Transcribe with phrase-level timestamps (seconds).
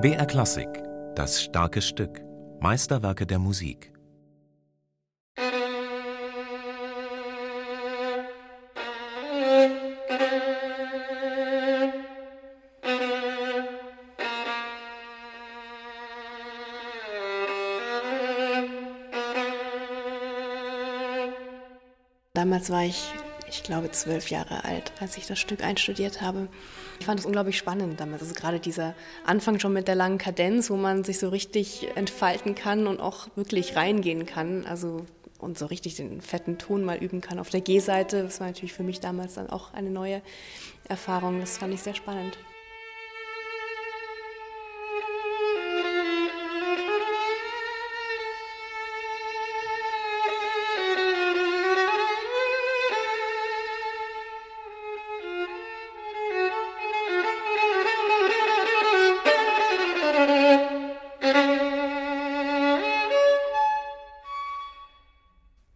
[0.00, 0.66] BR Klassik,
[1.14, 2.20] das starke Stück,
[2.58, 3.92] Meisterwerke der Musik.
[22.34, 23.12] Damals war ich
[23.52, 26.48] ich glaube, zwölf Jahre alt, als ich das Stück einstudiert habe.
[26.98, 28.22] Ich fand es unglaublich spannend damals.
[28.22, 28.94] Also gerade dieser
[29.24, 33.28] Anfang schon mit der langen Kadenz, wo man sich so richtig entfalten kann und auch
[33.36, 34.66] wirklich reingehen kann.
[34.66, 35.04] Also
[35.38, 38.22] und so richtig den fetten Ton mal üben kann auf der G-Seite.
[38.22, 40.22] Das war natürlich für mich damals dann auch eine neue
[40.88, 41.40] Erfahrung.
[41.40, 42.38] Das fand ich sehr spannend.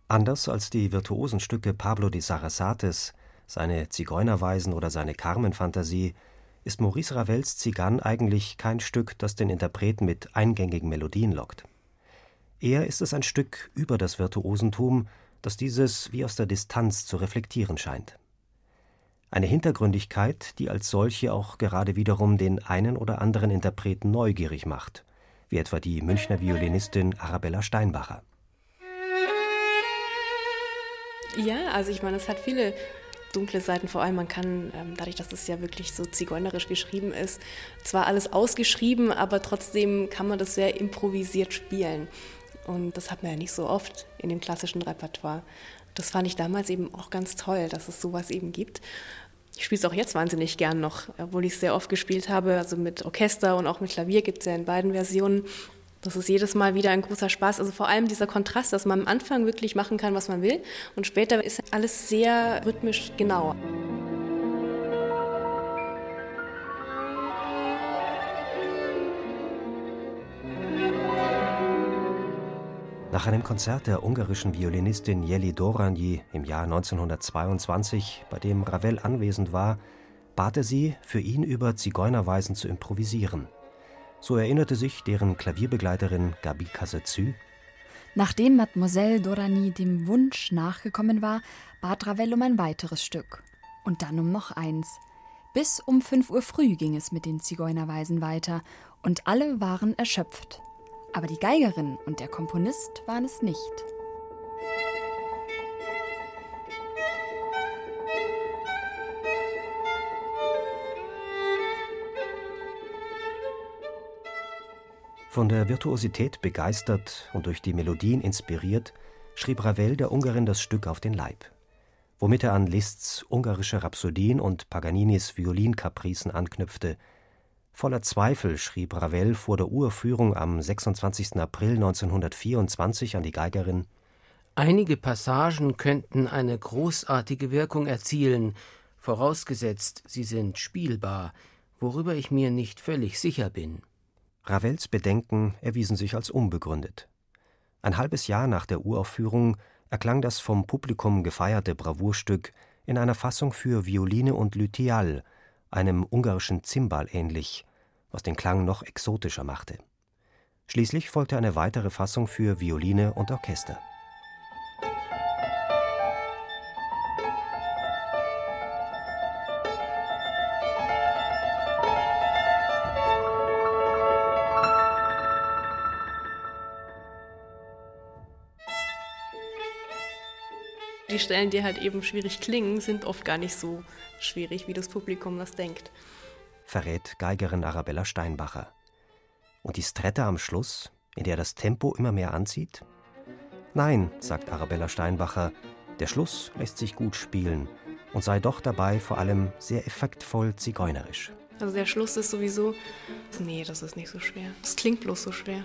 [0.08, 3.12] Anders als die virtuosen Stücke Pablo de Sarasates,
[3.48, 6.14] seine Zigeunerweisen oder seine Carmen-Phantasie,
[6.62, 11.64] ist Maurice Ravels Zigan eigentlich kein Stück, das den Interpreten mit eingängigen Melodien lockt.
[12.60, 15.08] Eher ist es ein Stück über das Virtuosentum,
[15.42, 18.16] das dieses wie aus der Distanz zu reflektieren scheint.
[19.32, 25.04] Eine Hintergründigkeit, die als solche auch gerade wiederum den einen oder anderen Interpreten neugierig macht,
[25.48, 28.22] wie etwa die Münchner Violinistin Arabella Steinbacher.
[31.36, 32.72] Ja, also ich meine, es hat viele
[33.32, 33.88] dunkle Seiten.
[33.88, 37.40] Vor allem, man kann, ähm, dadurch, dass es ja wirklich so zigeunerisch geschrieben ist,
[37.84, 42.08] zwar alles ausgeschrieben, aber trotzdem kann man das sehr improvisiert spielen.
[42.66, 45.42] Und das hat man ja nicht so oft in dem klassischen Repertoire.
[45.94, 48.80] Das fand ich damals eben auch ganz toll, dass es sowas eben gibt.
[49.56, 52.58] Ich spiele es auch jetzt wahnsinnig gern noch, obwohl ich es sehr oft gespielt habe.
[52.58, 55.44] Also mit Orchester und auch mit Klavier gibt es ja in beiden Versionen.
[56.06, 57.58] Das ist jedes Mal wieder ein großer Spaß.
[57.58, 60.62] Also vor allem dieser Kontrast, dass man am Anfang wirklich machen kann, was man will
[60.94, 63.56] und später ist alles sehr rhythmisch genau.
[73.10, 79.52] Nach einem Konzert der ungarischen Violinistin Jeli Doranyi im Jahr 1922, bei dem Ravel anwesend
[79.52, 79.78] war,
[80.36, 83.48] bat er sie, für ihn über Zigeunerweisen zu improvisieren.
[84.26, 87.32] So erinnerte sich deren Klavierbegleiterin Gabi Casazu.
[88.16, 91.42] Nachdem Mademoiselle Dorani dem Wunsch nachgekommen war,
[91.80, 93.44] bat Ravel um ein weiteres Stück.
[93.84, 94.98] Und dann um noch eins.
[95.54, 98.64] Bis um 5 Uhr früh ging es mit den Zigeunerweisen weiter
[99.04, 100.60] und alle waren erschöpft.
[101.12, 103.84] Aber die Geigerin und der Komponist waren es nicht.
[115.36, 118.94] Von der Virtuosität begeistert und durch die Melodien inspiriert,
[119.34, 121.44] schrieb Ravel der Ungarin das Stück auf den Leib,
[122.18, 126.96] womit er an Liszt's ungarische Rhapsodien und Paganinis Violinkapricen anknüpfte.
[127.70, 131.36] Voller Zweifel schrieb Ravel vor der Uraufführung am 26.
[131.36, 133.84] April 1924 an die Geigerin
[134.54, 138.54] Einige Passagen könnten eine großartige Wirkung erzielen,
[138.96, 141.34] vorausgesetzt, sie sind spielbar,
[141.78, 143.82] worüber ich mir nicht völlig sicher bin.
[144.46, 147.08] Ravels Bedenken erwiesen sich als unbegründet.
[147.82, 149.56] Ein halbes Jahr nach der Uraufführung
[149.90, 152.52] erklang das vom Publikum gefeierte Bravourstück
[152.84, 155.24] in einer Fassung für Violine und Luthial,
[155.70, 157.64] einem ungarischen Zimbal ähnlich,
[158.12, 159.78] was den Klang noch exotischer machte.
[160.68, 163.78] Schließlich folgte eine weitere Fassung für Violine und Orchester
[181.16, 183.82] Die Stellen, die halt eben schwierig klingen, sind oft gar nicht so
[184.20, 185.90] schwierig, wie das Publikum das denkt.
[186.66, 188.70] Verrät Geigerin Arabella Steinbacher.
[189.62, 192.84] Und die Strette am Schluss, in der das Tempo immer mehr anzieht?
[193.72, 195.52] Nein, sagt Arabella Steinbacher,
[196.00, 197.66] der Schluss lässt sich gut spielen
[198.12, 201.32] und sei doch dabei vor allem sehr effektvoll zigeunerisch.
[201.58, 202.74] Also der Schluss ist sowieso,
[203.38, 204.50] nee, das ist nicht so schwer.
[204.60, 205.64] Das klingt bloß so schwer.